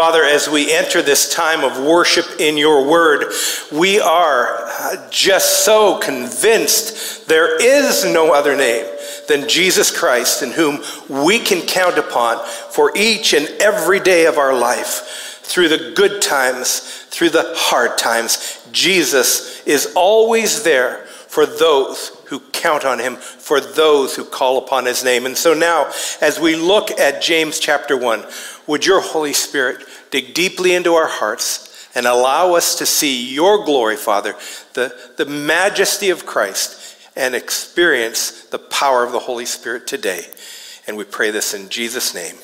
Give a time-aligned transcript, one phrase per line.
[0.00, 3.34] Father, as we enter this time of worship in your word,
[3.70, 8.86] we are uh, just so convinced there is no other name
[9.28, 14.38] than Jesus Christ in whom we can count upon for each and every day of
[14.38, 15.42] our life.
[15.42, 16.80] Through the good times,
[17.10, 23.60] through the hard times, Jesus is always there for those who count on him, for
[23.60, 25.26] those who call upon his name.
[25.26, 25.92] And so now,
[26.22, 28.24] as we look at James chapter 1,
[28.66, 33.64] would your Holy Spirit dig deeply into our hearts and allow us to see your
[33.64, 34.34] glory, Father,
[34.74, 40.24] the, the majesty of Christ, and experience the power of the Holy Spirit today.
[40.86, 42.36] And we pray this in Jesus' name.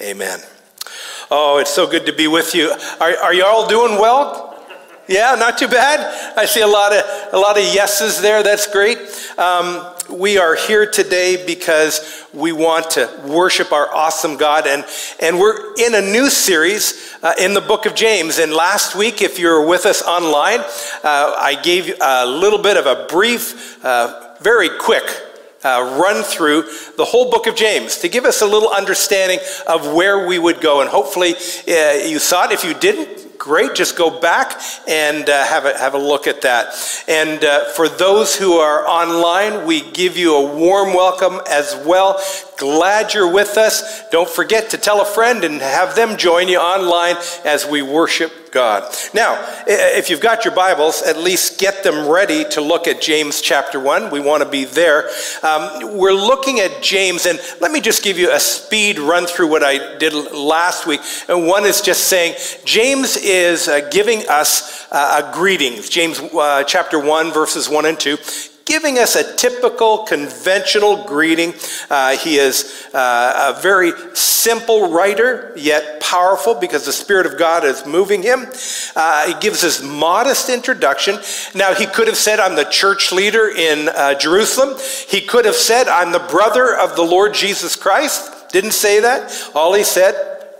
[0.00, 0.40] Amen.
[1.30, 2.72] Oh, it's so good to be with you.
[3.00, 4.52] Are, are you all doing well?
[5.08, 6.36] Yeah, not too bad.
[6.36, 8.42] I see a lot of a lot of yeses there.
[8.42, 8.98] That's great.
[9.36, 14.84] Um, we are here today because we want to worship our awesome God, and
[15.20, 18.38] and we're in a new series uh, in the Book of James.
[18.38, 22.86] And last week, if you're with us online, uh, I gave a little bit of
[22.86, 25.04] a brief, uh, very quick
[25.64, 26.62] uh, run through
[26.96, 30.60] the whole book of James to give us a little understanding of where we would
[30.60, 30.80] go.
[30.80, 31.34] And hopefully
[31.68, 32.52] uh, you saw it.
[32.52, 33.74] If you didn't, great.
[33.74, 36.74] Just go back and uh, have, a, have a look at that.
[37.08, 42.20] And uh, for those who are online, we give you a warm welcome as well.
[42.56, 44.08] Glad you're with us.
[44.10, 48.50] Don't forget to tell a friend and have them join you online as we worship
[48.52, 48.94] God.
[49.14, 53.40] Now, if you've got your Bibles, at least get them ready to look at James
[53.40, 54.10] chapter 1.
[54.10, 55.08] We want to be there.
[55.42, 59.48] Um, we're looking at James, and let me just give you a speed run through
[59.48, 61.00] what I did last week.
[61.28, 62.34] And one is just saying
[62.66, 65.80] James is uh, giving us uh, a greeting.
[65.82, 68.18] James uh, chapter 1, verses 1 and 2
[68.64, 71.54] giving us a typical conventional greeting.
[71.90, 77.64] Uh, he is uh, a very simple writer, yet powerful because the Spirit of God
[77.64, 78.46] is moving him.
[78.94, 81.18] Uh, he gives us modest introduction.
[81.54, 84.78] Now, he could have said, I'm the church leader in uh, Jerusalem.
[85.08, 88.50] He could have said, I'm the brother of the Lord Jesus Christ.
[88.50, 89.50] Didn't say that.
[89.54, 90.14] All he said,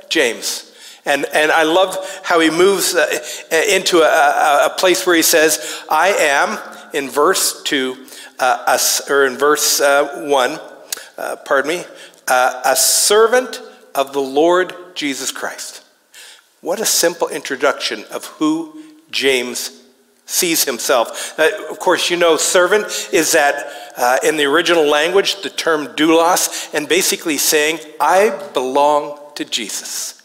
[0.09, 0.73] James.
[1.05, 3.07] And, and I love how he moves uh,
[3.69, 6.59] into a, a place where he says, I am
[6.93, 8.07] in verse 2,
[8.39, 10.61] uh, or in verse uh, 1,
[11.19, 11.85] uh, pardon me,
[12.29, 13.61] uh, a servant
[13.95, 15.85] of the Lord Jesus Christ.
[16.61, 18.81] What a simple introduction of who
[19.11, 19.83] James
[20.27, 21.39] sees himself.
[21.39, 26.73] Of course, you know, servant is that uh, in the original language, the term doulos,
[26.73, 30.22] and basically saying, I belong to Jesus.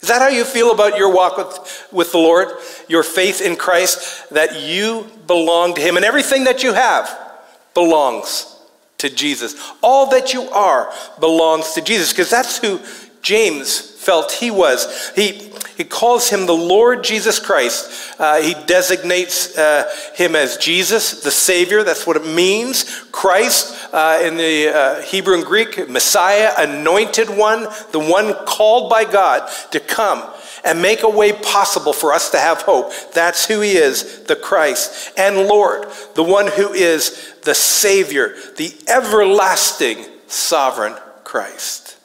[0.00, 2.48] Is that how you feel about your walk with, with the Lord?
[2.88, 7.10] Your faith in Christ, that you belong to Him, and everything that you have
[7.74, 8.56] belongs
[8.98, 9.54] to Jesus.
[9.82, 12.80] All that you are belongs to Jesus, because that's who
[13.22, 15.10] James felt he was.
[15.14, 15.47] He,
[15.78, 18.16] he calls him the Lord Jesus Christ.
[18.18, 21.84] Uh, he designates uh, him as Jesus, the Savior.
[21.84, 23.06] That's what it means.
[23.12, 29.04] Christ, uh, in the uh, Hebrew and Greek, Messiah, anointed one, the one called by
[29.04, 30.28] God to come
[30.64, 32.90] and make a way possible for us to have hope.
[33.14, 35.12] That's who he is, the Christ.
[35.16, 41.98] And Lord, the one who is the Savior, the everlasting sovereign Christ.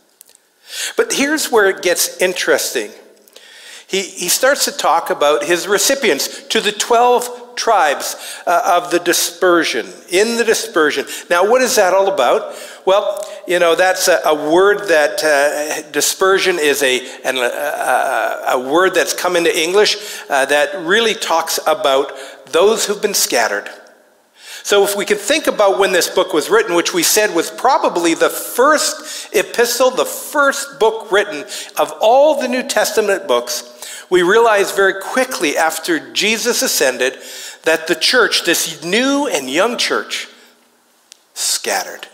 [0.96, 2.92] But here's where it gets interesting.
[3.88, 9.00] He, he starts to talk about his recipients to the 12 tribes uh, of the
[9.00, 11.06] dispersion, in the dispersion.
[11.30, 12.56] Now, what is that all about?
[12.86, 18.72] Well, you know, that's a, a word that uh, dispersion is a, an, a, a,
[18.72, 19.98] word that's come into English
[20.30, 22.14] uh, that really talks about
[22.48, 23.70] those who've been scattered.
[24.64, 27.52] So, if we can think about when this book was written, which we said was
[27.52, 31.44] probably the first epistle, the first book written
[31.78, 33.73] of all the New Testament books,
[34.14, 37.18] we realize very quickly after Jesus ascended
[37.64, 40.28] that the church, this new and young church,
[41.34, 42.06] scattered.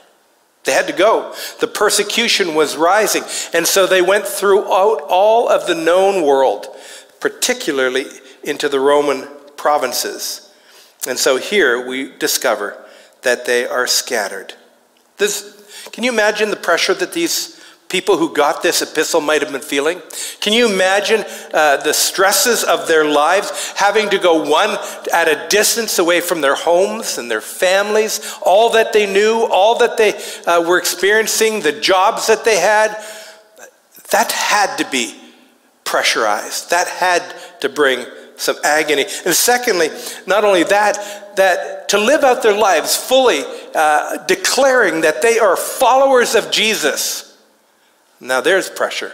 [0.63, 1.35] They had to go.
[1.59, 3.23] The persecution was rising.
[3.53, 6.67] And so they went throughout all of the known world,
[7.19, 8.05] particularly
[8.45, 9.27] into the Roman
[9.57, 10.53] provinces.
[11.05, 12.81] And so here we discover
[13.23, 14.53] that they are scattered.
[15.17, 17.58] This, can you imagine the pressure that these
[17.89, 20.01] people who got this epistle might have been feeling?
[20.39, 24.77] Can you imagine uh, the stresses of their lives, having to go one
[25.11, 29.79] at a distance away from their homes and their families, all that they knew, all
[29.79, 30.13] that they
[30.45, 32.95] uh, were experiencing, the jobs that they had?
[34.11, 35.19] That had to be
[35.83, 36.69] pressurized.
[36.69, 37.23] That had
[37.61, 38.05] to bring
[38.37, 39.03] some agony.
[39.25, 39.89] And secondly,
[40.25, 43.43] not only that, that to live out their lives fully,
[43.75, 47.28] uh, declaring that they are followers of Jesus.
[48.19, 49.13] Now there's pressure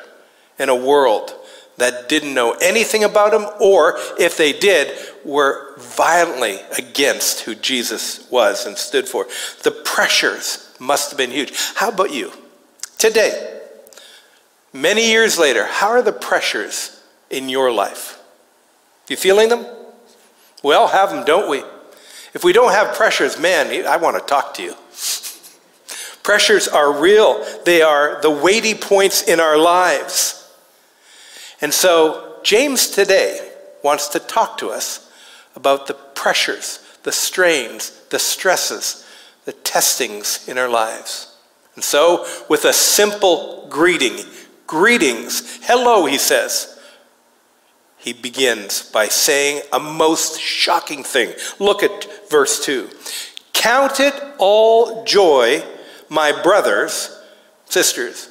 [0.58, 1.34] in a world
[1.78, 8.30] that didn't know anything about him, or if they did, were violently against who Jesus
[8.32, 9.28] was and stood for.
[9.64, 11.54] The pressures must have been huge.
[11.76, 12.32] How about you?
[12.98, 13.62] Today,
[14.72, 18.22] many years later, how are the pressures in your life?
[19.10, 19.66] You feeling them?
[20.64, 21.64] We all have them, don't we?
[22.34, 24.76] If we don't have pressures, man, I want to talk to you.
[26.26, 30.52] Pressures are real, they are the weighty points in our lives.
[31.62, 33.52] And so, James today
[33.84, 35.12] wants to talk to us
[35.56, 39.08] about the pressures, the strains, the stresses,
[39.46, 41.38] the testings in our lives.
[41.76, 44.18] And so, with a simple greeting,
[44.66, 46.80] greetings, hello, he says,
[47.98, 51.36] he begins by saying a most shocking thing.
[51.60, 52.90] Look at verse 2.
[53.54, 55.64] Count it all joy
[56.10, 57.22] my brothers,
[57.66, 58.30] sisters,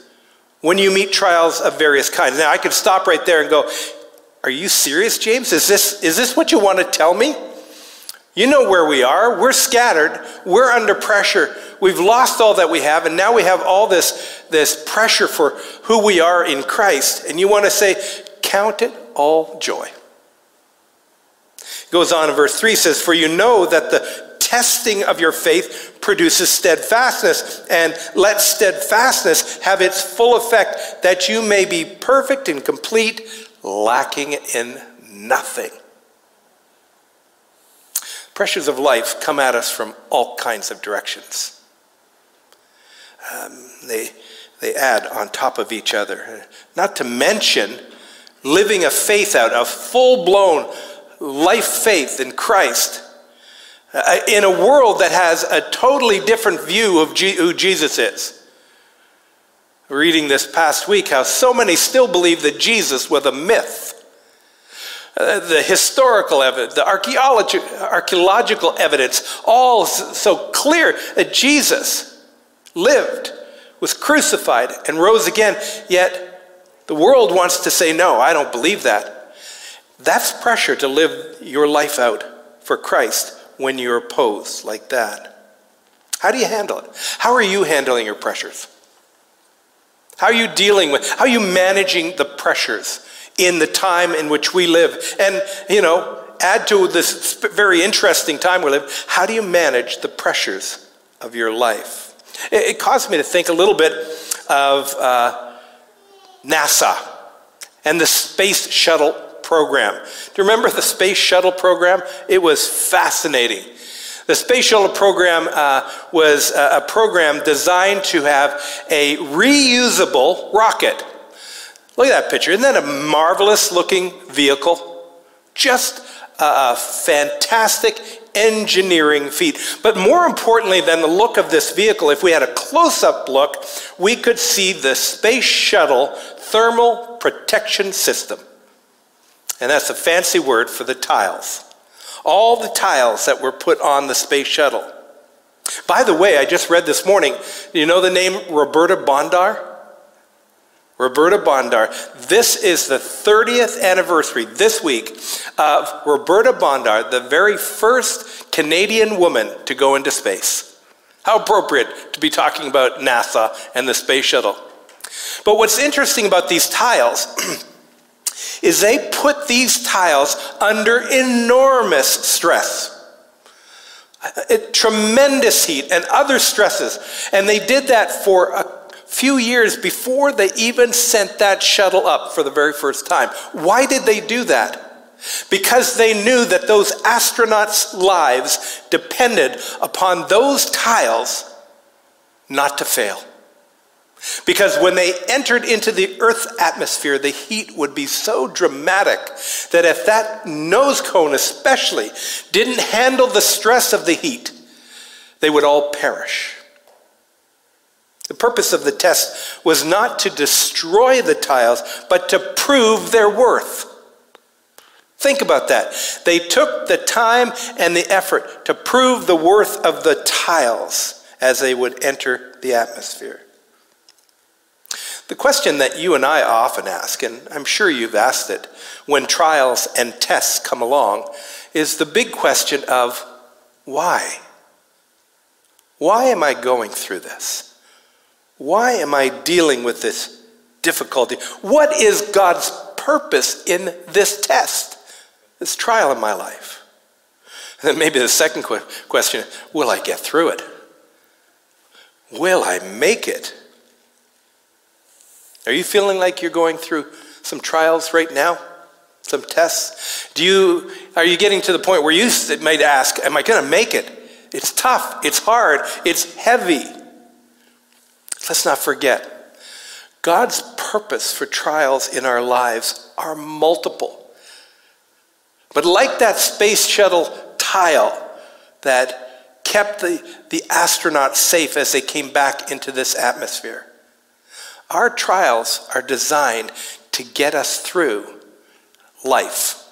[0.60, 2.38] when you meet trials of various kinds.
[2.38, 3.70] Now, I could stop right there and go,
[4.42, 5.52] Are you serious, James?
[5.52, 7.34] Is this, is this what you want to tell me?
[8.34, 9.40] You know where we are.
[9.40, 10.20] We're scattered.
[10.44, 11.54] We're under pressure.
[11.80, 15.50] We've lost all that we have, and now we have all this, this pressure for
[15.84, 17.24] who we are in Christ.
[17.28, 17.94] And you want to say,
[18.42, 19.88] Count it all joy.
[21.58, 24.23] It Goes on in verse 3 says, For you know that the
[24.54, 31.42] testing of your faith produces steadfastness, and let steadfastness have its full effect, that you
[31.42, 33.22] may be perfect and complete,
[33.64, 34.80] lacking in
[35.10, 35.72] nothing.
[38.34, 41.60] Pressures of life come at us from all kinds of directions.
[43.32, 44.10] Um, they,
[44.60, 46.46] they add on top of each other.
[46.76, 47.80] Not to mention
[48.44, 50.72] living a faith out, a full blown
[51.18, 53.03] life faith in Christ
[54.26, 58.42] in a world that has a totally different view of G- who Jesus is.
[59.88, 63.92] Reading this past week, how so many still believe that Jesus was a myth.
[65.16, 72.20] Uh, the historical evidence, the archaeological evidence, all so clear that Jesus
[72.74, 73.30] lived,
[73.78, 75.56] was crucified, and rose again,
[75.88, 79.36] yet the world wants to say, no, I don't believe that.
[80.00, 82.24] That's pressure to live your life out
[82.64, 85.30] for Christ when you're opposed like that?
[86.20, 86.90] How do you handle it?
[87.18, 88.66] How are you handling your pressures?
[90.16, 93.04] How are you dealing with, how are you managing the pressures
[93.36, 94.96] in the time in which we live?
[95.18, 99.98] And, you know, add to this very interesting time we live, how do you manage
[99.98, 100.90] the pressures
[101.20, 102.14] of your life?
[102.52, 103.92] It, it caused me to think a little bit
[104.48, 105.56] of uh,
[106.44, 106.96] NASA
[107.84, 109.14] and the Space Shuttle
[109.54, 109.94] program.
[109.94, 112.02] Do you remember the Space Shuttle program?
[112.28, 113.62] It was fascinating.
[114.26, 118.50] The Space Shuttle program uh, was a, program designed to have
[118.90, 121.04] a reusable rocket.
[121.96, 122.50] Look at that picture.
[122.50, 125.12] Isn't that a marvelous looking vehicle?
[125.54, 126.04] Just
[126.40, 128.00] a, fantastic
[128.34, 129.78] engineering feat.
[129.84, 133.28] But more importantly than the look of this vehicle, if we had a close up
[133.28, 133.64] look,
[134.00, 136.08] we could see the Space Shuttle
[136.38, 138.40] thermal protection system.
[139.60, 141.64] And that's a fancy word for the tiles.
[142.24, 144.90] All the tiles that were put on the space shuttle.
[145.86, 147.34] By the way, I just read this morning,
[147.72, 149.74] you know the name Roberta Bondar?
[150.98, 151.88] Roberta Bondar.
[152.28, 155.18] This is the 30th anniversary this week
[155.58, 160.78] of Roberta Bondar, the very first Canadian woman to go into space.
[161.24, 164.56] How appropriate to be talking about NASA and the space shuttle.
[165.44, 167.26] But what's interesting about these tiles
[168.62, 172.90] is they put these tiles under enormous stress.
[174.72, 177.28] tremendous heat and other stresses.
[177.32, 182.32] And they did that for a few years before they even sent that shuttle up
[182.32, 183.28] for the very first time.
[183.52, 184.80] Why did they do that?
[185.50, 191.54] Because they knew that those astronauts' lives depended upon those tiles
[192.48, 193.22] not to fail.
[194.46, 199.20] Because when they entered into the Earth's atmosphere, the heat would be so dramatic
[199.72, 202.10] that if that nose cone, especially,
[202.50, 204.52] didn't handle the stress of the heat,
[205.40, 206.56] they would all perish.
[208.28, 213.28] The purpose of the test was not to destroy the tiles, but to prove their
[213.28, 213.90] worth.
[215.18, 215.94] Think about that.
[216.24, 221.60] They took the time and the effort to prove the worth of the tiles as
[221.60, 223.43] they would enter the atmosphere.
[225.28, 228.66] The question that you and I often ask, and I'm sure you've asked it
[229.06, 231.28] when trials and tests come along,
[231.72, 233.24] is the big question of
[233.84, 234.38] why?
[235.98, 237.78] Why am I going through this?
[238.58, 240.42] Why am I dealing with this
[240.82, 241.36] difficulty?
[241.62, 244.98] What is God's purpose in this test,
[245.58, 246.82] this trial in my life?
[247.80, 248.64] And then maybe the second
[249.08, 250.62] question will I get through it?
[252.30, 253.54] Will I make it?
[255.66, 257.06] Are you feeling like you're going through
[257.42, 258.58] some trials right now?
[259.22, 260.30] Some tests?
[260.34, 262.28] Do you are you getting to the point where you
[262.60, 264.10] might ask, am I going to make it?
[264.52, 266.84] It's tough, it's hard, it's heavy.
[268.48, 269.30] Let's not forget
[270.22, 274.24] God's purpose for trials in our lives are multiple.
[275.74, 277.28] But like that space shuttle
[277.58, 278.30] tile
[278.82, 283.86] that kept the, the astronauts safe as they came back into this atmosphere,
[284.90, 286.72] our trials are designed
[287.12, 288.26] to get us through
[289.24, 289.84] life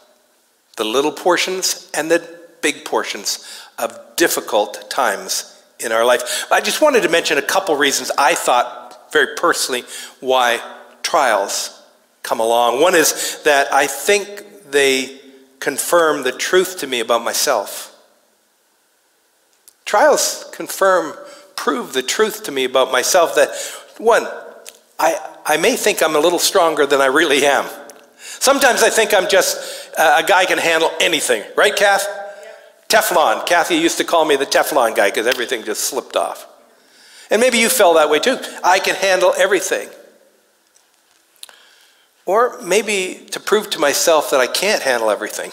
[0.77, 2.27] the little portions and the
[2.63, 3.47] big portions
[3.79, 6.47] of difficult times in our life.
[6.51, 9.85] I just wanted to mention a couple reasons I thought very personally
[10.21, 10.61] why
[11.03, 11.83] trials
[12.23, 12.81] come along.
[12.81, 15.21] One is that I think they
[15.61, 17.89] confirm the truth to me about myself.
[19.85, 21.15] Trials confirm,
[21.57, 23.51] prove the truth to me about myself that,
[23.99, 24.27] one,
[25.03, 27.67] I, I may think I'm a little stronger than I really am.
[28.17, 32.07] Sometimes I think I'm just uh, a guy can handle anything, right, Kath?
[32.89, 33.45] Teflon.
[33.45, 36.47] Kathy used to call me the Teflon guy because everything just slipped off.
[37.33, 38.39] And maybe you felt that way too.
[38.63, 39.89] I can handle everything.
[42.25, 45.51] Or maybe to prove to myself that I can't handle everything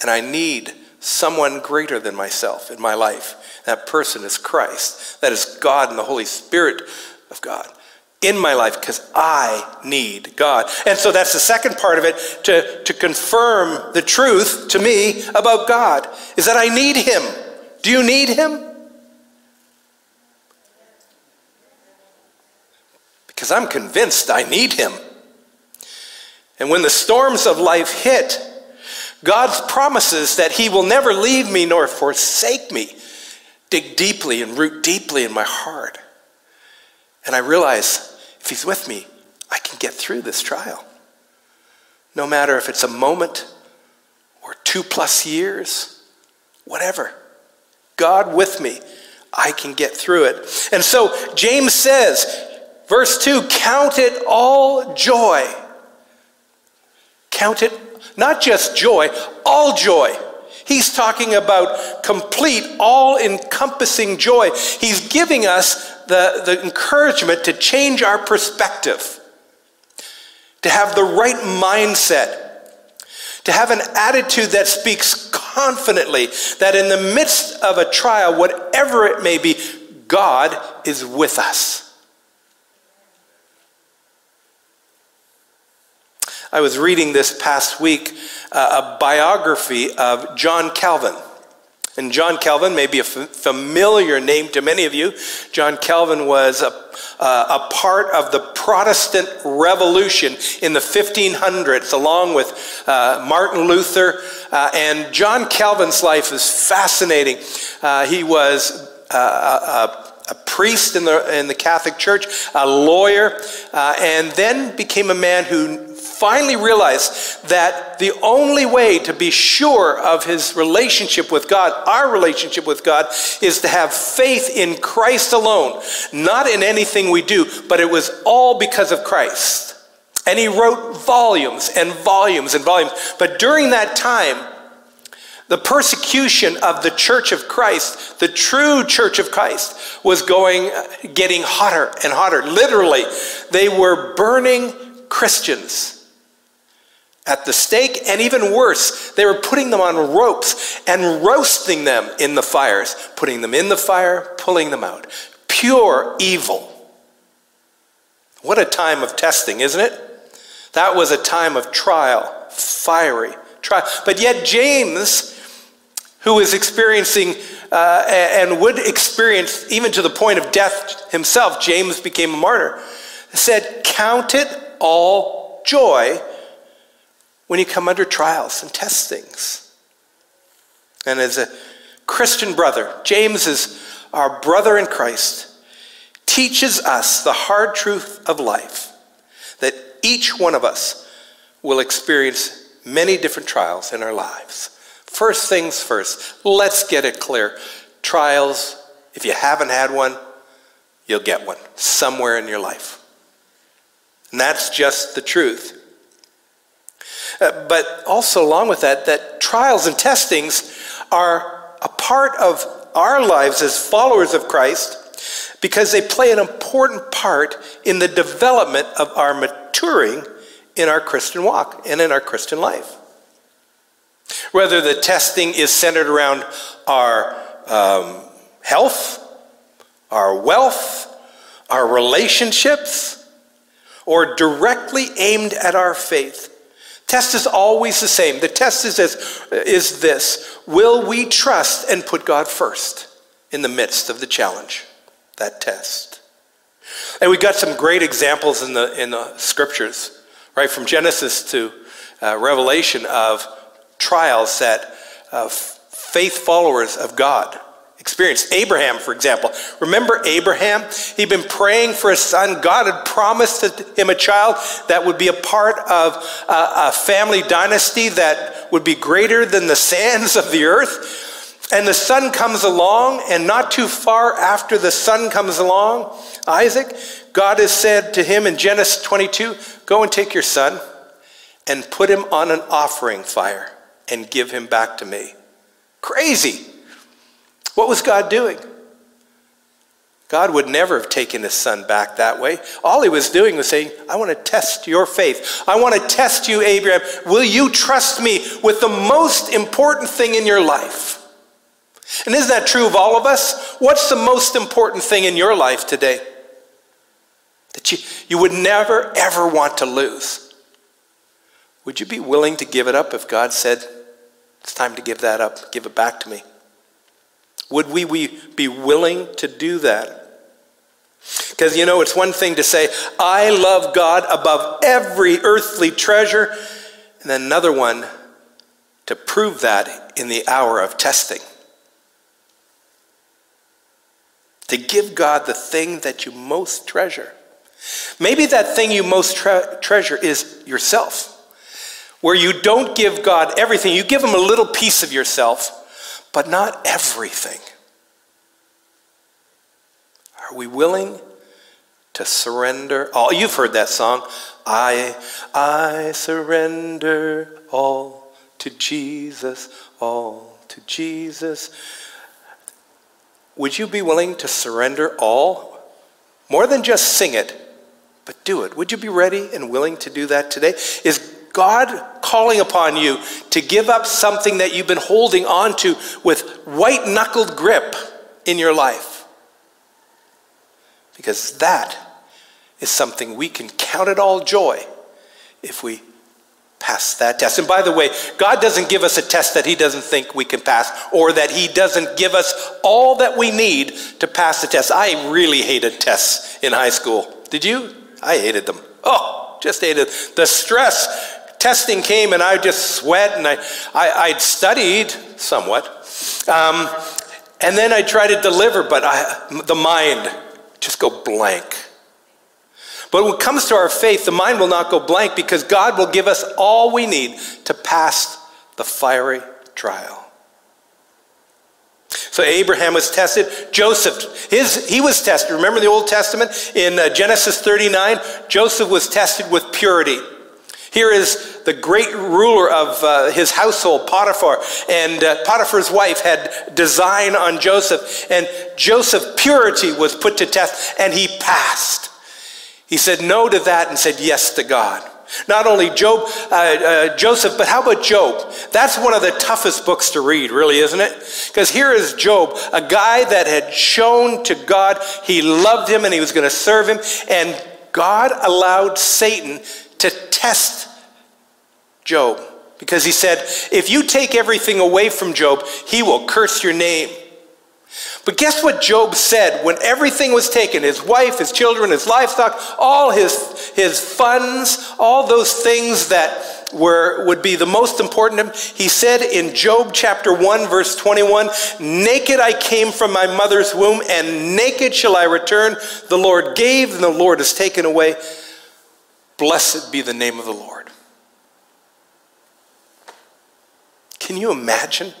[0.00, 3.62] and I need someone greater than myself in my life.
[3.66, 5.20] That person is Christ.
[5.20, 6.82] That is God and the Holy Spirit
[7.28, 7.66] of God
[8.26, 10.66] in my life because I need God.
[10.86, 15.22] And so that's the second part of it to, to confirm the truth to me
[15.30, 17.22] about God is that I need Him.
[17.82, 18.64] Do you need Him?
[23.26, 24.92] Because I'm convinced I need Him.
[26.58, 28.38] And when the storms of life hit,
[29.24, 32.96] God's promises that He will never leave me nor forsake me
[33.70, 35.98] dig deeply and root deeply in my heart.
[37.26, 38.13] And I realize
[38.44, 39.06] if He's with me,
[39.50, 40.84] I can get through this trial.
[42.14, 43.50] No matter if it's a moment
[44.42, 46.02] or two plus years,
[46.66, 47.14] whatever.
[47.96, 48.80] God with me,
[49.32, 50.36] I can get through it.
[50.72, 52.46] And so James says,
[52.86, 55.42] verse 2 Count it all joy.
[57.30, 57.72] Count it
[58.18, 59.08] not just joy,
[59.46, 60.14] all joy.
[60.66, 64.50] He's talking about complete, all encompassing joy.
[64.80, 69.20] He's giving us the, the encouragement to change our perspective,
[70.62, 72.40] to have the right mindset,
[73.44, 76.26] to have an attitude that speaks confidently
[76.60, 79.56] that in the midst of a trial, whatever it may be,
[80.08, 80.56] God
[80.86, 81.84] is with us.
[86.52, 88.14] I was reading this past week
[88.52, 91.16] uh, a biography of John Calvin.
[91.96, 95.12] And John Calvin may be a familiar name to many of you.
[95.52, 96.72] John Calvin was a,
[97.20, 104.20] uh, a part of the Protestant Revolution in the 1500s, along with uh, Martin Luther.
[104.50, 107.38] Uh, and John Calvin's life is fascinating.
[107.80, 109.88] Uh, he was uh,
[110.26, 113.40] a, a, priest in the, in the Catholic Church, a lawyer,
[113.72, 115.83] uh, and then became a man who
[116.18, 122.10] finally realized that the only way to be sure of his relationship with God, our
[122.10, 123.06] relationship with God,
[123.42, 128.22] is to have faith in Christ alone, not in anything we do, but it was
[128.24, 129.76] all because of Christ.
[130.26, 132.92] And he wrote volumes and volumes and volumes.
[133.18, 134.36] But during that time,
[135.48, 140.70] the persecution of the church of Christ, the true church of Christ, was going,
[141.12, 142.42] getting hotter and hotter.
[142.42, 143.02] Literally,
[143.50, 144.72] they were burning
[145.10, 146.03] Christians
[147.26, 152.10] at the stake, and even worse, they were putting them on ropes and roasting them
[152.20, 155.06] in the fires, putting them in the fire, pulling them out.
[155.48, 156.70] Pure evil.
[158.42, 159.92] What a time of testing, isn't it?
[160.74, 163.88] That was a time of trial, fiery trial.
[164.04, 165.30] But yet, James,
[166.20, 167.36] who was experiencing
[167.72, 172.82] uh, and would experience even to the point of death himself, James became a martyr,
[173.32, 176.20] said, Count it all joy
[177.54, 179.72] when you come under trials and testings.
[181.06, 181.46] And as a
[182.04, 183.80] Christian brother, James is
[184.12, 185.52] our brother in Christ,
[186.26, 188.90] teaches us the hard truth of life
[189.60, 191.08] that each one of us
[191.62, 194.76] will experience many different trials in our lives.
[195.06, 197.56] First things first, let's get it clear.
[198.02, 198.84] Trials,
[199.14, 200.16] if you haven't had one,
[201.06, 203.00] you'll get one somewhere in your life.
[204.32, 205.82] And that's just the truth.
[207.40, 210.78] Uh, but also, along with that, that trials and testings
[211.10, 212.64] are a part of
[212.94, 218.86] our lives as followers of Christ because they play an important part in the development
[218.98, 220.22] of our maturing
[220.76, 222.96] in our Christian walk and in our Christian life.
[224.52, 226.44] Whether the testing is centered around
[226.86, 227.34] our
[227.66, 228.20] um,
[228.62, 229.20] health,
[230.10, 231.14] our wealth,
[231.70, 233.28] our relationships,
[234.06, 236.53] or directly aimed at our faith.
[237.14, 238.40] Test is always the same.
[238.40, 243.06] The test is this, is this Will we trust and put God first
[243.52, 244.84] in the midst of the challenge?
[245.36, 246.20] That test.
[247.20, 250.24] And we've got some great examples in the, in the scriptures,
[250.56, 250.68] right?
[250.68, 251.70] From Genesis to
[252.20, 253.46] uh, Revelation of
[253.98, 254.96] trials that
[255.30, 257.56] uh, faith followers of God
[258.04, 258.52] experienced.
[258.52, 259.50] Abraham, for example.
[259.80, 260.84] Remember Abraham?
[261.16, 262.60] He'd been praying for a son.
[262.60, 263.64] God had promised
[263.98, 264.56] him a child
[264.88, 266.12] that would be a part of
[266.46, 271.70] a, a family dynasty that would be greater than the sands of the earth.
[271.72, 276.14] And the son comes along, and not too far after the son comes along,
[276.46, 276.94] Isaac,
[277.32, 279.56] God has said to him in Genesis 22
[279.86, 280.78] Go and take your son
[281.66, 283.72] and put him on an offering fire
[284.10, 285.32] and give him back to me.
[286.02, 286.66] Crazy.
[287.74, 288.58] What was God doing?
[290.28, 292.58] God would never have taken his son back that way.
[292.82, 295.62] All he was doing was saying, I want to test your faith.
[295.68, 297.02] I want to test you, Abraham.
[297.26, 301.20] Will you trust me with the most important thing in your life?
[302.26, 303.76] And isn't that true of all of us?
[303.78, 306.20] What's the most important thing in your life today
[307.74, 310.54] that you, you would never, ever want to lose?
[311.84, 313.84] Would you be willing to give it up if God said,
[314.62, 316.42] It's time to give that up, give it back to me?
[317.70, 320.24] Would we, we be willing to do that?
[321.50, 326.50] Because, you know, it's one thing to say, I love God above every earthly treasure,
[327.22, 328.04] and then another one
[329.06, 331.40] to prove that in the hour of testing.
[334.68, 337.32] To give God the thing that you most treasure.
[338.18, 341.30] Maybe that thing you most tre- treasure is yourself,
[342.20, 345.83] where you don't give God everything, you give Him a little piece of yourself
[346.34, 347.60] but not everything.
[350.38, 351.20] Are we willing
[352.12, 353.32] to surrender all?
[353.32, 354.26] You've heard that song.
[354.66, 355.16] I,
[355.54, 359.68] I surrender all to Jesus,
[360.00, 361.70] all to Jesus.
[363.56, 365.78] Would you be willing to surrender all?
[366.50, 367.56] More than just sing it,
[368.24, 368.76] but do it.
[368.76, 370.74] Would you be ready and willing to do that today?
[371.04, 373.18] Is God calling upon you
[373.50, 377.94] to give up something that you've been holding on to with white knuckled grip
[378.44, 379.24] in your life.
[381.16, 381.96] Because that
[382.80, 384.84] is something we can count it all joy
[385.62, 386.02] if we
[386.80, 387.58] pass that test.
[387.58, 390.44] And by the way, God doesn't give us a test that He doesn't think we
[390.44, 394.66] can pass or that He doesn't give us all that we need to pass the
[394.66, 394.90] test.
[394.90, 397.32] I really hated tests in high school.
[397.48, 397.94] Did you?
[398.22, 398.80] I hated them.
[399.04, 403.56] Oh, just hated the stress testing came and I just sweat and I,
[403.94, 405.86] I, would studied somewhat.
[406.46, 406.86] Um,
[407.62, 410.30] and then I try to deliver, but I, the mind
[410.78, 411.64] just go blank.
[413.10, 415.96] But when it comes to our faith, the mind will not go blank because God
[415.96, 418.46] will give us all we need to pass
[418.76, 419.40] the fiery
[419.74, 420.20] trial.
[422.10, 423.46] So Abraham was tested.
[423.72, 425.54] Joseph, his, he was tested.
[425.54, 428.18] Remember the Old Testament in uh, Genesis 39?
[428.48, 430.18] Joseph was tested with purity.
[430.94, 436.72] Here is the great ruler of uh, his household, Potiphar, and uh, Potiphar's wife had
[436.76, 442.12] design on Joseph, and Joseph's purity was put to test, and he passed.
[442.86, 445.02] He said no to that and said yes to God.
[445.48, 448.52] Not only Job, uh, uh, Joseph, but how about Job?
[448.70, 451.12] That's one of the toughest books to read, really, isn't it?
[451.48, 456.14] Because here is Job, a guy that had shown to God he loved him and
[456.14, 459.60] he was going to serve him, and God allowed Satan
[459.98, 460.88] to test
[462.04, 462.40] Job
[462.78, 463.38] because he said,
[463.72, 467.08] If you take everything away from Job, he will curse your name.
[468.24, 472.58] But guess what Job said when everything was taken his wife, his children, his livestock,
[472.78, 478.46] all his, his funds, all those things that were, would be the most important to
[478.46, 478.52] him?
[478.74, 484.02] He said in Job chapter 1, verse 21 Naked I came from my mother's womb,
[484.08, 485.76] and naked shall I return.
[486.08, 488.16] The Lord gave, and the Lord has taken away.
[489.44, 490.88] Blessed be the name of the Lord.
[494.18, 495.12] Can you imagine?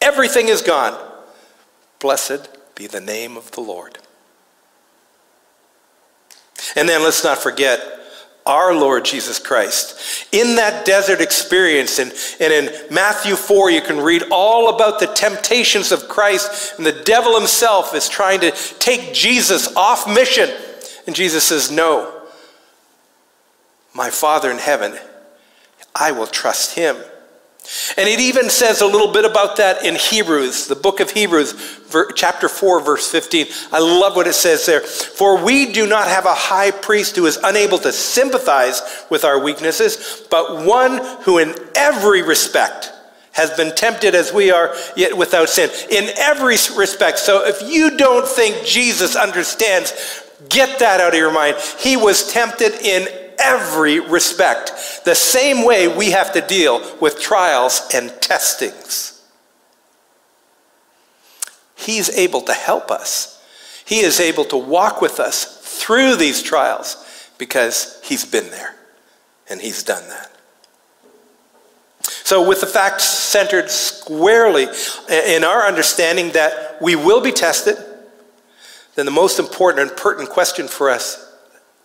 [0.00, 1.00] Everything is gone.
[2.00, 3.96] Blessed be the name of the Lord.
[6.74, 7.80] And then let's not forget
[8.44, 10.26] our Lord Jesus Christ.
[10.32, 15.06] In that desert experience, and, and in Matthew 4, you can read all about the
[15.06, 20.50] temptations of Christ, and the devil himself is trying to take Jesus off mission.
[21.06, 22.21] And Jesus says, No,
[23.94, 24.98] my Father in heaven,
[25.94, 26.96] I will trust him.
[27.96, 31.80] And it even says a little bit about that in Hebrews, the book of Hebrews,
[32.16, 33.46] chapter 4, verse 15.
[33.70, 34.80] I love what it says there.
[34.80, 39.38] For we do not have a high priest who is unable to sympathize with our
[39.38, 42.90] weaknesses, but one who in every respect
[43.30, 45.70] has been tempted as we are, yet without sin.
[45.88, 47.18] In every respect.
[47.18, 49.92] So if you don't think Jesus understands,
[50.48, 51.56] get that out of your mind.
[51.78, 53.06] He was tempted in
[53.38, 54.72] every respect,
[55.04, 59.22] the same way we have to deal with trials and testings.
[61.76, 63.42] He's able to help us.
[63.84, 68.76] He is able to walk with us through these trials because He's been there
[69.50, 70.30] and He's done that.
[72.24, 74.66] So, with the facts centered squarely
[75.10, 77.76] in our understanding that we will be tested,
[78.94, 81.31] then the most important and pertinent question for us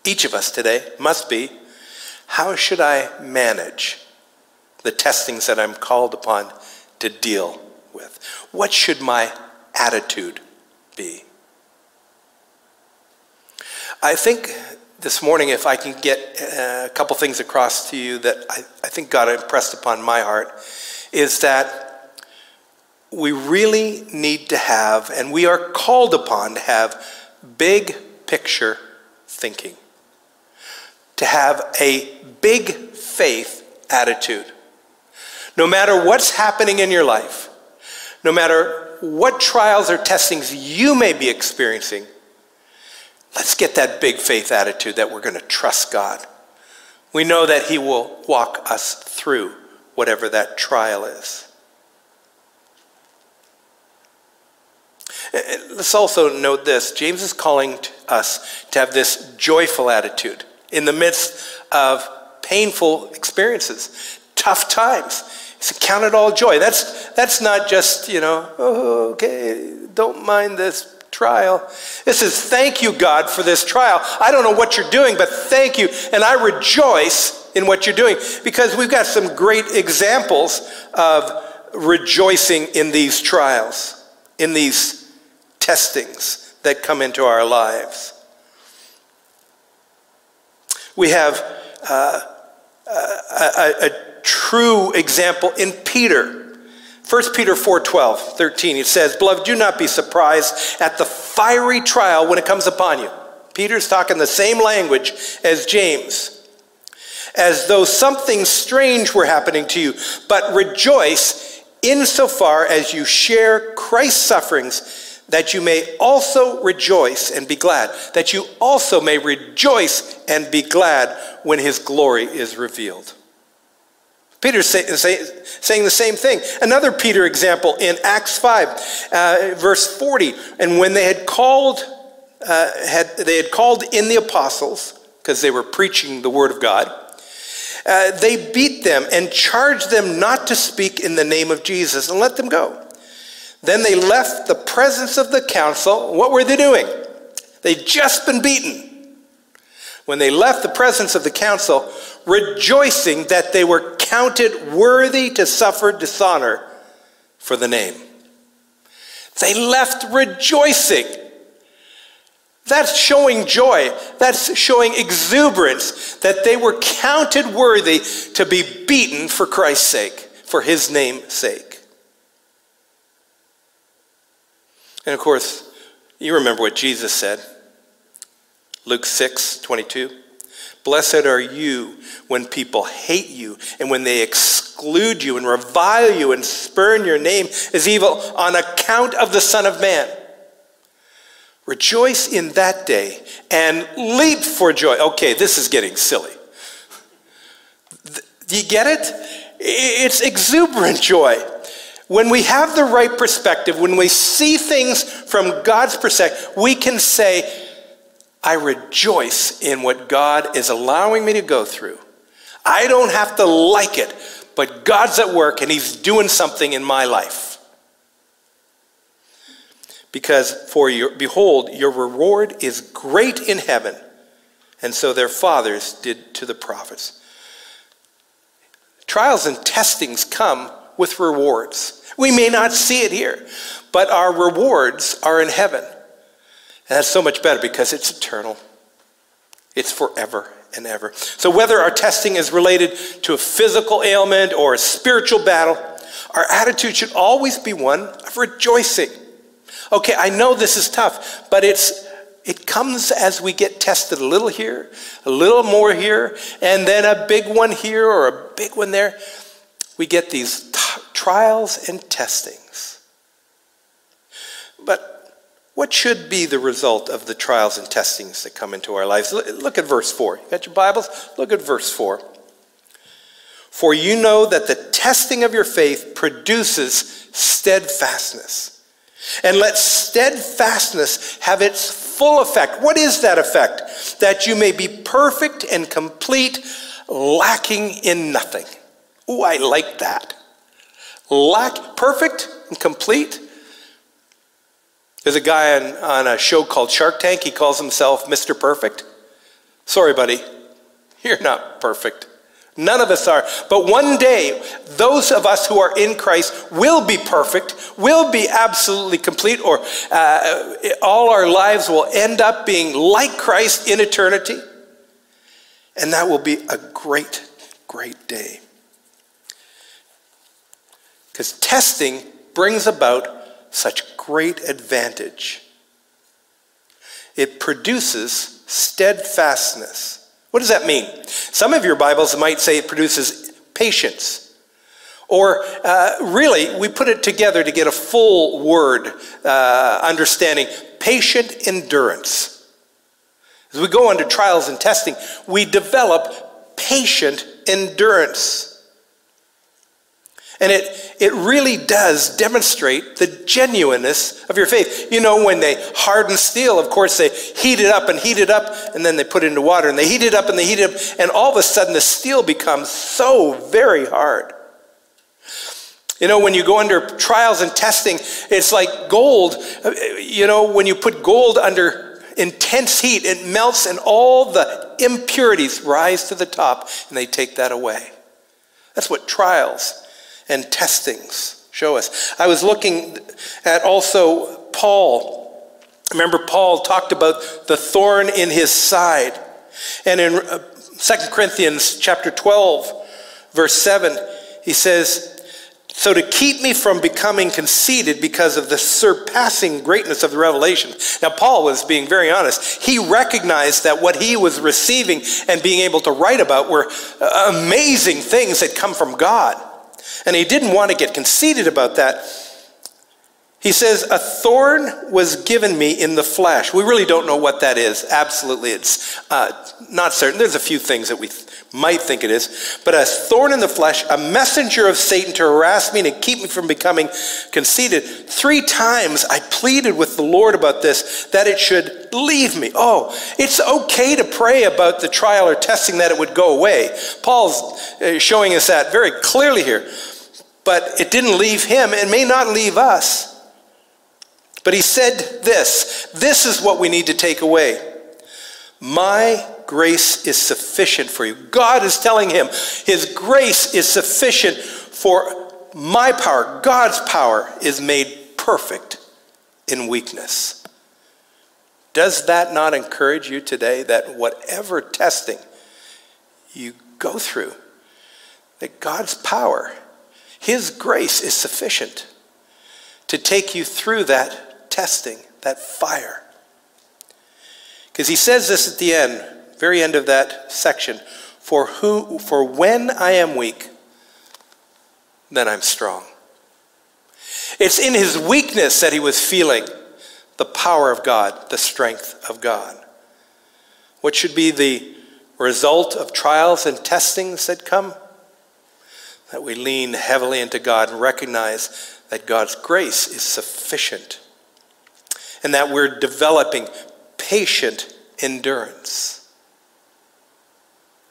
[0.08, 1.52] each of us today must be
[2.28, 4.00] how should I manage
[4.84, 6.52] the testings that I'm called upon
[7.00, 7.62] to deal
[7.94, 8.20] with?
[8.52, 9.34] What should my
[9.76, 10.40] attitude
[10.96, 11.24] be?
[14.02, 14.56] I think
[15.00, 18.60] this morning, if I can get uh, a couple things across to you that I,
[18.84, 20.52] I think God impressed upon my heart,
[21.12, 22.22] is that
[23.12, 27.04] we really need to have, and we are called upon to have,
[27.58, 28.78] big picture
[29.28, 29.76] thinking
[31.18, 32.10] to have a
[32.42, 34.46] big faith attitude.
[35.58, 37.50] No matter what's happening in your life,
[38.24, 42.06] no matter what trials or testings you may be experiencing,
[43.36, 46.26] let's get that big faith attitude that we're going to trust God.
[47.14, 49.54] We know that He will walk us through
[49.96, 51.52] whatever that trial is.
[55.34, 60.46] Eh, eh, let's also note this James is calling us to have this joyful attitude
[60.72, 62.08] in the midst of
[62.42, 65.24] painful experiences, tough times.
[65.58, 66.60] It's count it all joy.
[66.60, 71.60] That's, that's not just, you know, oh, okay, don't mind this trial.
[72.06, 74.00] This is thank you, God, for this trial.
[74.22, 75.90] I don't know what you're doing, but thank you.
[76.14, 81.32] And I rejoice in what you're doing because we've got some great examples of
[81.74, 84.06] rejoicing in these trials,
[84.38, 85.12] in these
[85.60, 88.17] testings that come into our lives
[90.98, 91.42] we have
[91.88, 92.20] uh,
[92.88, 93.90] a, a,
[94.24, 96.58] true example in Peter.
[97.10, 101.80] 1 Peter 4 12, 13, it says, Beloved, do not be surprised at the fiery
[101.80, 103.10] trial when it comes upon you.
[103.54, 105.14] Peter's talking the same language
[105.46, 106.46] as James.
[107.38, 109.94] As though something strange were happening to you,
[110.28, 117.56] but rejoice insofar as you share Christ's sufferings that you may also rejoice and be
[117.56, 123.14] glad, that you also may rejoice and be glad when his glory is revealed.
[124.40, 125.26] Peter's say, say,
[125.62, 126.40] saying the same thing.
[126.62, 130.34] Another Peter example in Acts 5, uh, verse 40.
[130.60, 131.80] And when they had called,
[132.48, 136.62] uh, had, they had called in the apostles, because they were preaching the word of
[136.62, 136.90] God,
[137.86, 142.10] uh, they beat them and charged them not to speak in the name of Jesus
[142.10, 142.87] and let them go.
[143.64, 146.16] Then they left the presence of the council.
[146.16, 146.86] What were they doing?
[147.64, 148.84] They'd just been beaten.
[150.06, 151.92] When they left the presence of the council,
[152.26, 156.66] rejoicing that they were counted worthy to suffer dishonor
[157.40, 157.96] for the name.
[159.42, 161.06] They left rejoicing.
[162.66, 163.92] That's showing joy.
[164.18, 168.00] That's showing exuberance that they were counted worthy
[168.36, 171.67] to be beaten for Christ's sake, for his name's sake.
[175.08, 175.74] And of course,
[176.20, 177.40] you remember what Jesus said.
[178.86, 180.12] Luke 6 22.
[180.84, 186.34] Blessed are you when people hate you and when they exclude you and revile you
[186.34, 190.10] and spurn your name as evil on account of the Son of Man.
[191.66, 194.98] Rejoice in that day and leap for joy.
[194.98, 196.32] Okay, this is getting silly.
[198.48, 199.10] Do you get it?
[199.60, 201.38] It's exuberant joy.
[202.08, 207.00] When we have the right perspective, when we see things from God's perspective, we can
[207.00, 207.66] say,
[208.42, 212.00] I rejoice in what God is allowing me to go through.
[212.66, 214.14] I don't have to like it,
[214.56, 217.58] but God's at work and He's doing something in my life.
[220.14, 223.96] Because for your behold, your reward is great in heaven,
[224.82, 227.22] and so their fathers did to the prophets.
[229.06, 232.04] Trials and testings come with rewards.
[232.18, 233.48] We may not see it here,
[233.92, 235.84] but our rewards are in heaven.
[235.84, 238.58] And that's so much better because it's eternal,
[239.76, 241.12] it's forever and ever.
[241.14, 245.78] So, whether our testing is related to a physical ailment or a spiritual battle,
[246.32, 249.10] our attitude should always be one of rejoicing.
[249.92, 252.08] Okay, I know this is tough, but it's
[252.46, 254.90] it comes as we get tested a little here,
[255.26, 259.18] a little more here, and then a big one here or a big one there.
[259.98, 260.67] We get these
[261.18, 263.02] trials and testings.
[264.86, 269.06] But what should be the result of the trials and testings that come into our
[269.08, 269.34] lives?
[269.34, 270.38] Look at verse 4.
[270.38, 271.30] You got your Bibles?
[271.40, 272.22] Look at verse 4.
[273.72, 278.84] For you know that the testing of your faith produces steadfastness.
[279.44, 282.84] And let steadfastness have its full effect.
[282.84, 284.20] What is that effect?
[284.20, 286.60] That you may be perfect and complete,
[287.10, 288.66] lacking in nothing.
[289.30, 290.36] Ooh, I like that.
[291.30, 293.40] Lack, perfect and complete,
[295.28, 297.44] there's a guy on, on a show called Shark Tank.
[297.44, 298.58] He calls himself Mr.
[298.58, 299.04] Perfect.
[299.84, 300.40] Sorry, buddy.
[301.22, 302.28] You're not perfect.
[302.78, 303.44] None of us are.
[303.70, 308.48] But one day, those of us who are in Christ will be perfect, will be
[308.48, 309.80] absolutely complete, or
[310.14, 314.58] uh, all our lives will end up being like Christ in eternity.
[316.02, 317.46] And that will be a great,
[317.90, 318.62] great day.
[321.38, 322.24] Because testing
[322.56, 323.28] brings about
[323.70, 325.62] such great advantage.
[327.36, 330.32] It produces steadfastness.
[330.50, 331.06] What does that mean?
[331.28, 334.56] Some of your Bibles might say it produces patience.
[335.28, 339.14] Or uh, really, we put it together to get a full word
[339.46, 340.66] uh, understanding
[341.00, 342.68] patient endurance.
[343.74, 345.14] As we go under trials and testing,
[345.46, 348.77] we develop patient endurance.
[350.60, 355.12] And it, it really does demonstrate the genuineness of your faith.
[355.12, 358.50] You know, when they harden steel, of course, they heat it up and heat it
[358.50, 360.66] up, and then they put it into water, and they heat it up and they
[360.66, 364.52] heat it up, and all of a sudden the steel becomes so very hard.
[366.20, 368.18] You know, when you go under trials and testing,
[368.50, 369.56] it's like gold.
[370.20, 375.84] You know, when you put gold under intense heat, it melts and all the impurities
[375.84, 378.10] rise to the top, and they take that away.
[378.96, 380.04] That's what trials
[380.50, 382.34] and testings show us.
[382.40, 383.18] I was looking
[383.64, 385.46] at also Paul.
[386.12, 389.40] Remember, Paul talked about the thorn in his side.
[390.06, 390.58] And in uh,
[390.98, 392.92] 2 Corinthians chapter 12,
[393.52, 394.18] verse 7,
[394.64, 395.38] he says,
[395.90, 400.92] so, to keep me from becoming conceited because of the surpassing greatness of the revelation.
[401.24, 402.84] Now, Paul was being very honest.
[402.84, 406.88] He recognized that what he was receiving and being able to write about were
[407.20, 409.60] uh, amazing things that come from God.
[410.26, 412.26] And he didn't want to get conceited about that.
[413.60, 416.74] He says, A thorn was given me in the flesh.
[416.74, 418.06] We really don't know what that is.
[418.10, 420.38] Absolutely, it's uh, not certain.
[420.38, 421.46] There's a few things that we th-
[421.78, 422.80] might think it is.
[422.84, 426.20] But a thorn in the flesh, a messenger of Satan to harass me and to
[426.20, 427.08] keep me from becoming
[427.52, 428.04] conceited.
[428.04, 432.72] Three times I pleaded with the Lord about this, that it should leave me.
[432.74, 436.90] Oh, it's okay to pray about the trial or testing that it would go away.
[437.22, 439.88] Paul's uh, showing us that very clearly here.
[440.64, 443.36] But it didn't leave him, it may not leave us.
[444.64, 447.80] But he said this this is what we need to take away.
[448.82, 451.36] My grace is sufficient for you.
[451.36, 452.48] God is telling him
[452.86, 456.60] his grace is sufficient for my power.
[456.64, 458.98] God's power is made perfect
[459.68, 460.64] in weakness.
[461.94, 465.38] Does that not encourage you today that whatever testing
[466.54, 467.54] you go through,
[468.60, 469.74] that God's power,
[470.40, 472.08] His grace is sufficient
[473.08, 476.24] to take you through that testing, that fire.
[477.92, 479.24] Because he says this at the end,
[479.60, 481.00] very end of that section,
[481.40, 483.70] for who for when I am weak,
[485.32, 486.04] then I'm strong.
[487.60, 489.66] It's in his weakness that he was feeling
[490.38, 492.78] the power of God, the strength of God.
[494.02, 494.96] What should be the
[495.38, 497.94] result of trials and testings that come?
[499.32, 504.20] That we lean heavily into God and recognize that God's grace is sufficient
[505.44, 506.68] and that we're developing
[507.18, 509.27] patient endurance.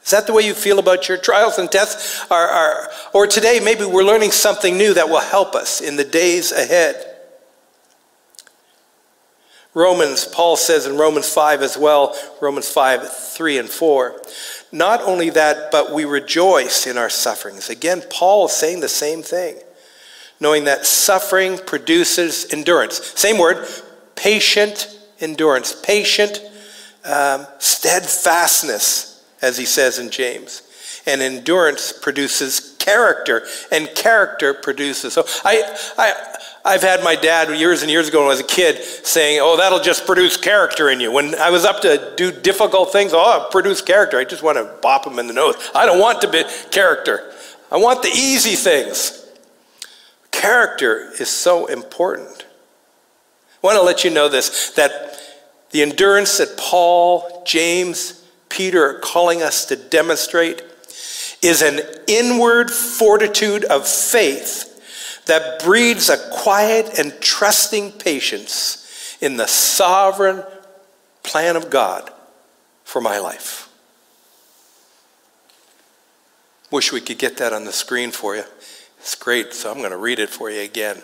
[0.07, 2.25] Is that the way you feel about your trials and tests?
[2.31, 6.05] Are, are, or today, maybe we're learning something new that will help us in the
[6.05, 6.95] days ahead.
[9.73, 14.21] Romans, Paul says in Romans 5 as well, Romans 5, 3 and 4.
[14.71, 17.69] Not only that, but we rejoice in our sufferings.
[17.69, 19.57] Again, Paul is saying the same thing,
[20.39, 23.11] knowing that suffering produces endurance.
[23.19, 23.67] Same word,
[24.15, 26.39] patient endurance, patient
[27.03, 30.63] um, steadfastness, as he says in James.
[31.05, 35.13] And endurance produces character, and character produces.
[35.13, 38.43] So I, I, I've had my dad years and years ago when I was a
[38.43, 41.11] kid saying, Oh, that'll just produce character in you.
[41.11, 44.17] When I was up to do difficult things, oh, produce character.
[44.17, 45.55] I just want to bop him in the nose.
[45.73, 47.31] I don't want to be character.
[47.71, 49.25] I want the easy things.
[50.31, 52.45] Character is so important.
[53.63, 55.19] I want to let you know this that
[55.71, 58.16] the endurance that Paul, James,
[58.57, 60.63] Peter calling us to demonstrate
[61.43, 69.45] is an inward fortitude of faith that breeds a quiet and trusting patience in the
[69.45, 70.43] sovereign
[71.21, 72.11] plan of God
[72.83, 73.69] for my life.
[76.71, 78.43] Wish we could get that on the screen for you.
[78.97, 80.99] It's great, so I'm going to read it for you again.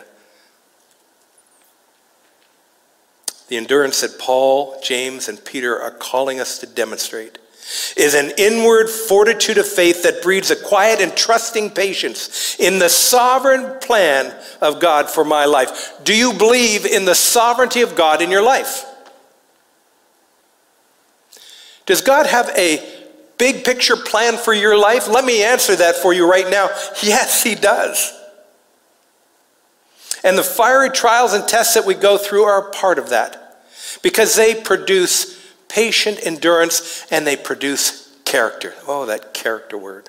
[3.48, 7.38] The endurance that Paul, James, and Peter are calling us to demonstrate
[7.96, 12.90] is an inward fortitude of faith that breeds a quiet and trusting patience in the
[12.90, 16.00] sovereign plan of God for my life.
[16.04, 18.86] Do you believe in the sovereignty of God in your life?
[21.86, 23.02] Does God have a
[23.38, 25.08] big picture plan for your life?
[25.08, 26.70] Let me answer that for you right now.
[27.04, 28.14] Yes, He does.
[30.24, 33.62] And the fiery trials and tests that we go through are a part of that
[34.02, 35.43] because they produce
[35.74, 38.76] patient endurance, and they produce character.
[38.88, 40.08] Oh, that character word.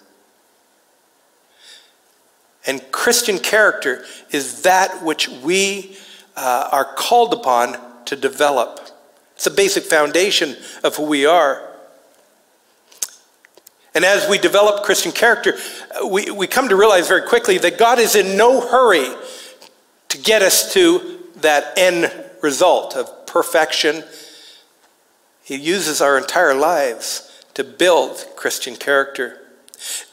[2.66, 5.96] And Christian character is that which we
[6.36, 8.90] uh, are called upon to develop.
[9.36, 11.62] It's a basic foundation of who we are.
[13.94, 15.56] And as we develop Christian character,
[16.06, 19.08] we, we come to realize very quickly that God is in no hurry
[20.10, 24.04] to get us to that end result of perfection
[25.44, 29.38] he uses our entire lives to build Christian character.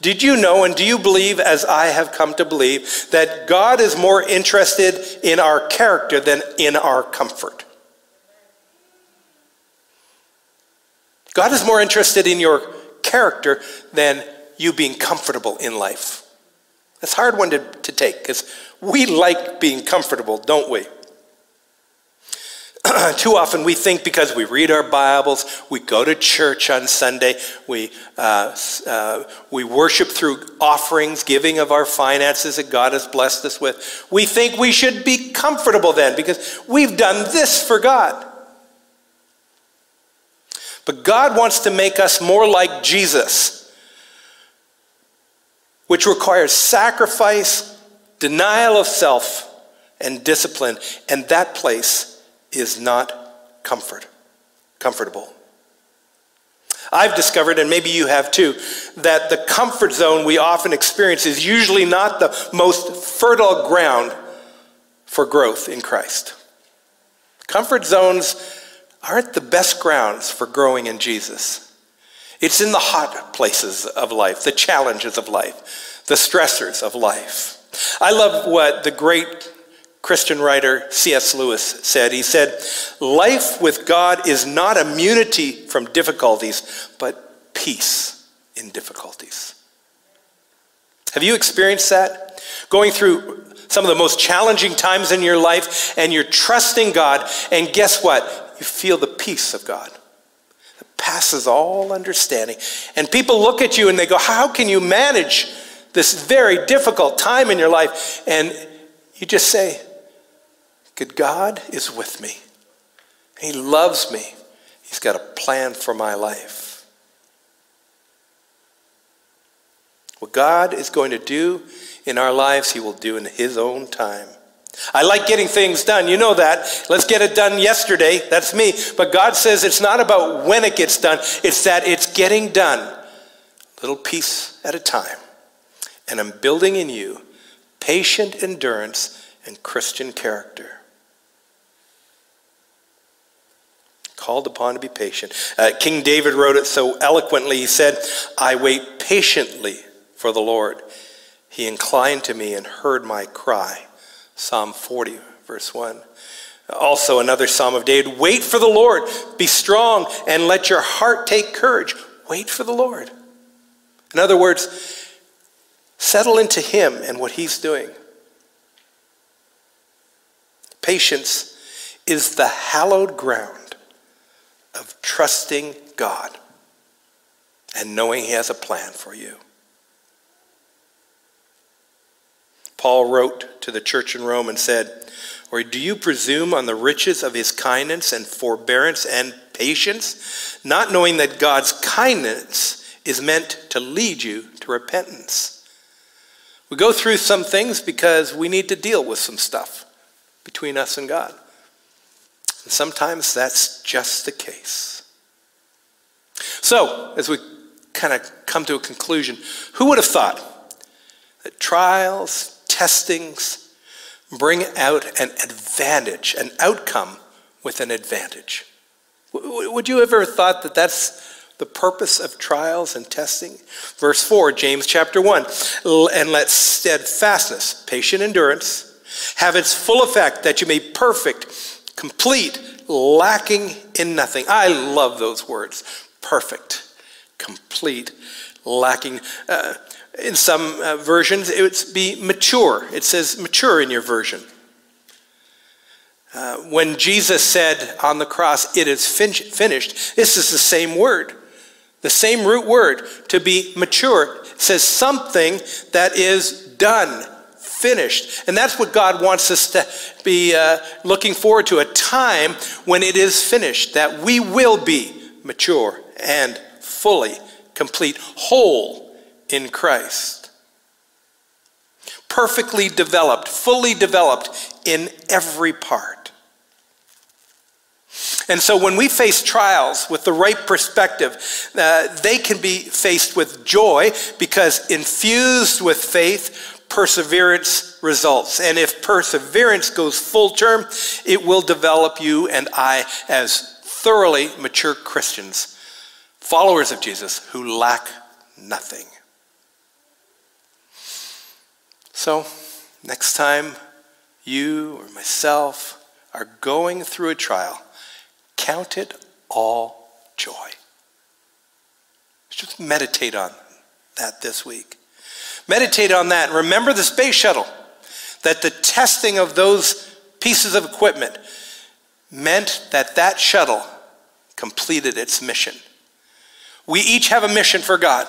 [0.02, 3.80] Did you know and do you believe, as I have come to believe, that God
[3.80, 7.64] is more interested in our character than in our comfort?
[11.32, 12.70] God is more interested in your
[13.02, 13.62] character
[13.94, 14.22] than
[14.58, 16.26] you being comfortable in life.
[17.00, 18.44] That's a hard one to, to take because
[18.82, 20.86] we like being comfortable, don't we?
[23.16, 27.34] too often we think because we read our Bibles, we go to church on Sunday,
[27.68, 33.44] we, uh, uh, we worship through offerings, giving of our finances that God has blessed
[33.44, 34.06] us with.
[34.10, 38.26] We think we should be comfortable then because we've done this for God.
[40.84, 43.72] But God wants to make us more like Jesus,
[45.86, 47.80] which requires sacrifice,
[48.18, 49.48] denial of self,
[50.00, 50.78] and discipline.
[51.08, 52.12] And that place
[52.52, 53.12] is not
[53.62, 54.08] comfort,
[54.78, 55.32] comfortable.
[56.92, 58.52] I've discovered, and maybe you have too,
[58.98, 64.14] that the comfort zone we often experience is usually not the most fertile ground
[65.06, 66.34] for growth in Christ.
[67.46, 68.60] Comfort zones
[69.02, 71.76] aren't the best grounds for growing in Jesus.
[72.40, 77.58] It's in the hot places of life, the challenges of life, the stressors of life.
[78.00, 79.51] I love what the great
[80.02, 81.34] Christian writer C.S.
[81.34, 82.12] Lewis said.
[82.12, 82.60] He said,
[83.00, 89.54] Life with God is not immunity from difficulties, but peace in difficulties.
[91.14, 92.42] Have you experienced that?
[92.68, 97.28] Going through some of the most challenging times in your life, and you're trusting God,
[97.52, 98.56] and guess what?
[98.58, 99.88] You feel the peace of God
[100.78, 102.56] that passes all understanding.
[102.96, 105.52] And people look at you and they go, How can you manage
[105.92, 108.22] this very difficult time in your life?
[108.26, 108.52] And
[109.14, 109.80] you just say,
[110.96, 112.38] Good God is with me.
[113.40, 114.34] He loves me.
[114.82, 116.86] He's got a plan for my life.
[120.18, 121.62] What God is going to do
[122.04, 124.28] in our lives, He will do in His own time.
[124.94, 126.08] I like getting things done.
[126.08, 126.86] You know that.
[126.88, 128.20] Let's get it done yesterday.
[128.30, 128.72] That's me.
[128.96, 132.96] But God says it's not about when it gets done, it's that it's getting done,
[133.80, 135.18] little piece at a time.
[136.08, 137.22] And I'm building in you
[137.80, 140.81] patient endurance and Christian character.
[144.22, 145.32] Called upon to be patient.
[145.58, 147.56] Uh, King David wrote it so eloquently.
[147.56, 147.98] He said,
[148.38, 149.78] I wait patiently
[150.14, 150.80] for the Lord.
[151.48, 153.86] He inclined to me and heard my cry.
[154.36, 156.00] Psalm 40, verse 1.
[156.70, 159.02] Also, another Psalm of David wait for the Lord,
[159.38, 161.96] be strong, and let your heart take courage.
[162.30, 163.10] Wait for the Lord.
[164.14, 165.10] In other words,
[165.98, 167.90] settle into Him and what He's doing.
[170.80, 171.58] Patience
[172.06, 173.61] is the hallowed ground
[174.74, 176.38] of trusting God
[177.76, 179.36] and knowing He has a plan for you.
[182.82, 185.08] Paul wrote to the church in Rome and said,
[185.52, 190.90] Or do you presume on the riches of his kindness and forbearance and patience, not
[190.90, 195.64] knowing that God's kindness is meant to lead you to repentance?
[196.70, 199.84] We go through some things because we need to deal with some stuff
[200.42, 201.32] between us and God.
[202.64, 205.02] And sometimes that's just the case.
[206.60, 207.38] So, as we
[207.92, 209.36] kind of come to a conclusion,
[209.74, 210.40] who would have thought
[211.44, 213.62] that trials, testings
[214.38, 217.18] bring out an advantage, an outcome
[217.62, 218.64] with an advantage.
[219.32, 223.56] Would you ever have thought that that's the purpose of trials and testing?
[223.98, 225.46] Verse 4, James chapter 1,
[226.14, 228.88] and let steadfastness, patient endurance,
[229.36, 234.44] have its full effect that you may perfect, complete, lacking in nothing.
[234.48, 236.08] I love those words.
[236.20, 236.88] Perfect,
[237.38, 238.12] complete,
[238.64, 239.20] lacking.
[239.48, 239.74] Uh,
[240.22, 242.86] in some uh, versions, it would be mature.
[242.92, 244.40] It says mature in your version.
[246.34, 250.96] Uh, when Jesus said on the cross, it is fin- finished, this is the same
[250.96, 251.34] word.
[252.00, 255.60] The same root word, to be mature, it says something
[255.92, 257.24] that is done,
[257.82, 258.48] finished.
[258.48, 259.86] And that's what God wants us to
[260.24, 262.52] be uh, looking forward to a time
[262.84, 265.12] when it is finished, that we will be
[265.42, 267.34] mature and fully
[267.74, 269.14] complete, whole
[269.48, 270.50] in Christ.
[272.28, 274.50] Perfectly developed, fully developed
[274.86, 276.22] in every part.
[278.48, 283.36] And so when we face trials with the right perspective, uh, they can be faced
[283.36, 288.60] with joy because infused with faith, perseverance results.
[288.60, 290.84] And if perseverance goes full term,
[291.24, 295.78] it will develop you and I as thoroughly mature Christians,
[296.38, 298.08] followers of Jesus who lack
[298.58, 299.06] nothing.
[302.12, 302.44] So,
[303.02, 303.72] next time
[304.44, 307.80] you or myself are going through a trial,
[308.56, 309.14] count it
[309.48, 310.72] all joy.
[312.50, 313.52] Just meditate on
[314.18, 314.98] that this week.
[315.68, 316.52] Meditate on that.
[316.52, 317.66] Remember the space shuttle,
[318.42, 321.36] that the testing of those pieces of equipment
[322.30, 323.82] meant that that shuttle
[324.56, 325.74] completed its mission.
[326.86, 328.26] We each have a mission for God.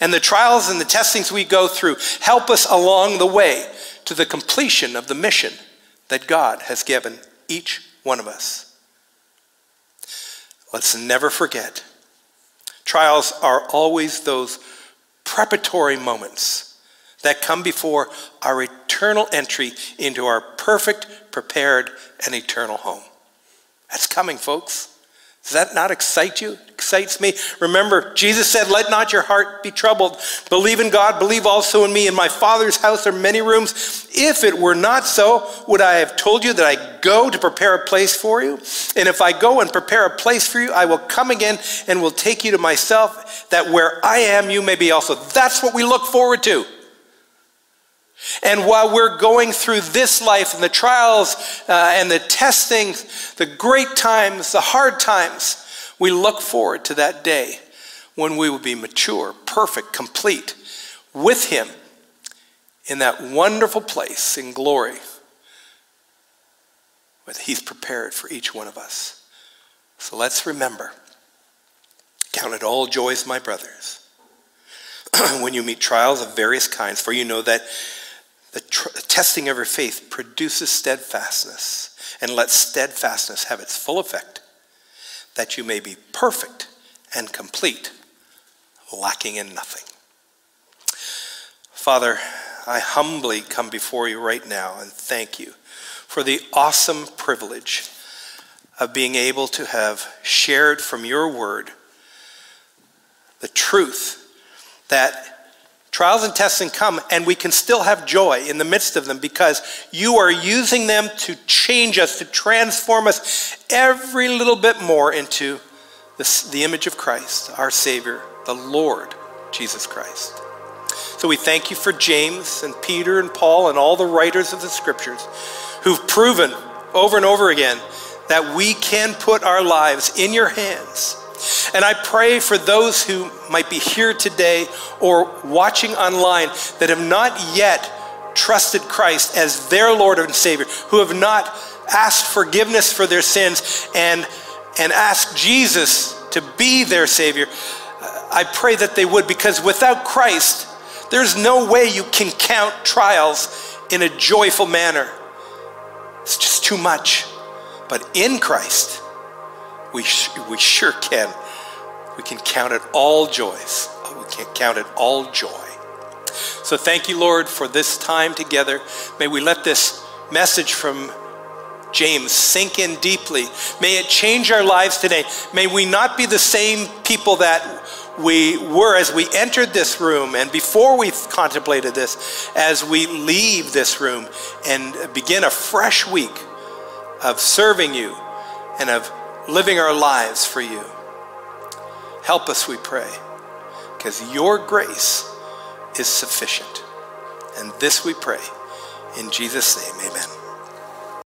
[0.00, 3.70] And the trials and the testings we go through help us along the way
[4.04, 5.52] to the completion of the mission
[6.08, 7.18] that God has given
[7.48, 8.76] each one of us.
[10.72, 11.82] Let's never forget
[12.88, 14.58] trials are always those
[15.28, 16.80] preparatory moments
[17.22, 18.08] that come before
[18.42, 21.90] our eternal entry into our perfect, prepared,
[22.24, 23.02] and eternal home.
[23.90, 24.97] That's coming, folks.
[25.48, 26.52] Does that not excite you?
[26.52, 27.32] It excites me.
[27.58, 30.18] Remember, Jesus said, Let not your heart be troubled.
[30.50, 32.06] Believe in God, believe also in me.
[32.06, 34.06] In my Father's house are many rooms.
[34.12, 37.76] If it were not so, would I have told you that I go to prepare
[37.76, 38.58] a place for you?
[38.94, 42.02] And if I go and prepare a place for you, I will come again and
[42.02, 45.14] will take you to myself, that where I am, you may be also.
[45.14, 46.66] That's what we look forward to.
[48.48, 51.36] And while we're going through this life and the trials
[51.68, 52.92] uh, and the testing,
[53.36, 57.58] the great times, the hard times, we look forward to that day
[58.14, 60.54] when we will be mature, perfect, complete
[61.12, 61.68] with Him
[62.86, 64.96] in that wonderful place in glory
[67.26, 69.28] that He's prepared for each one of us.
[69.98, 70.92] So let's remember
[72.32, 74.08] count it all joys, my brothers,
[75.42, 77.62] when you meet trials of various kinds, for you know that
[78.58, 84.40] the, tr- testing of your faith produces steadfastness, and let steadfastness have its full effect,
[85.36, 86.66] that you may be perfect
[87.14, 87.92] and complete,
[88.92, 89.84] lacking in nothing.
[91.70, 92.18] Father,
[92.66, 95.52] I humbly come before you right now and thank you
[96.08, 97.88] for the awesome privilege
[98.80, 101.70] of being able to have shared from your word
[103.38, 104.28] the truth
[104.88, 105.37] that
[105.98, 109.06] Trials and tests testing come, and we can still have joy in the midst of
[109.06, 114.80] them because you are using them to change us, to transform us every little bit
[114.80, 115.58] more into
[116.16, 119.12] the, the image of Christ, our Savior, the Lord
[119.50, 120.40] Jesus Christ.
[121.18, 124.60] So we thank you for James and Peter and Paul and all the writers of
[124.60, 125.26] the scriptures
[125.82, 126.52] who've proven
[126.94, 127.76] over and over again
[128.28, 131.16] that we can put our lives in your hands.
[131.74, 134.66] And I pray for those who might be here today
[135.00, 136.48] or watching online
[136.78, 137.90] that have not yet
[138.34, 141.46] trusted Christ as their Lord and Savior, who have not
[141.92, 144.26] asked forgiveness for their sins and,
[144.78, 147.46] and asked Jesus to be their Savior.
[148.30, 150.68] I pray that they would, because without Christ,
[151.10, 155.08] there's no way you can count trials in a joyful manner.
[156.22, 157.24] It's just too much.
[157.88, 159.02] But in Christ,
[159.94, 161.32] we, sh- we sure can.
[162.18, 163.88] We can count it all joys.
[164.04, 165.64] Oh, we can count it all joy.
[166.64, 168.82] So thank you, Lord, for this time together.
[169.20, 171.10] May we let this message from
[171.92, 173.44] James sink in deeply.
[173.80, 175.24] May it change our lives today.
[175.54, 177.88] May we not be the same people that
[178.18, 183.72] we were as we entered this room and before we contemplated this, as we leave
[183.72, 184.26] this room
[184.66, 186.36] and begin a fresh week
[187.22, 188.12] of serving you
[188.80, 189.10] and of
[189.48, 190.84] living our lives for you.
[192.28, 193.10] Help us, we pray,
[193.96, 195.34] because your grace
[195.98, 196.84] is sufficient.
[197.56, 198.42] And this we pray
[199.18, 200.37] in Jesus' name, amen.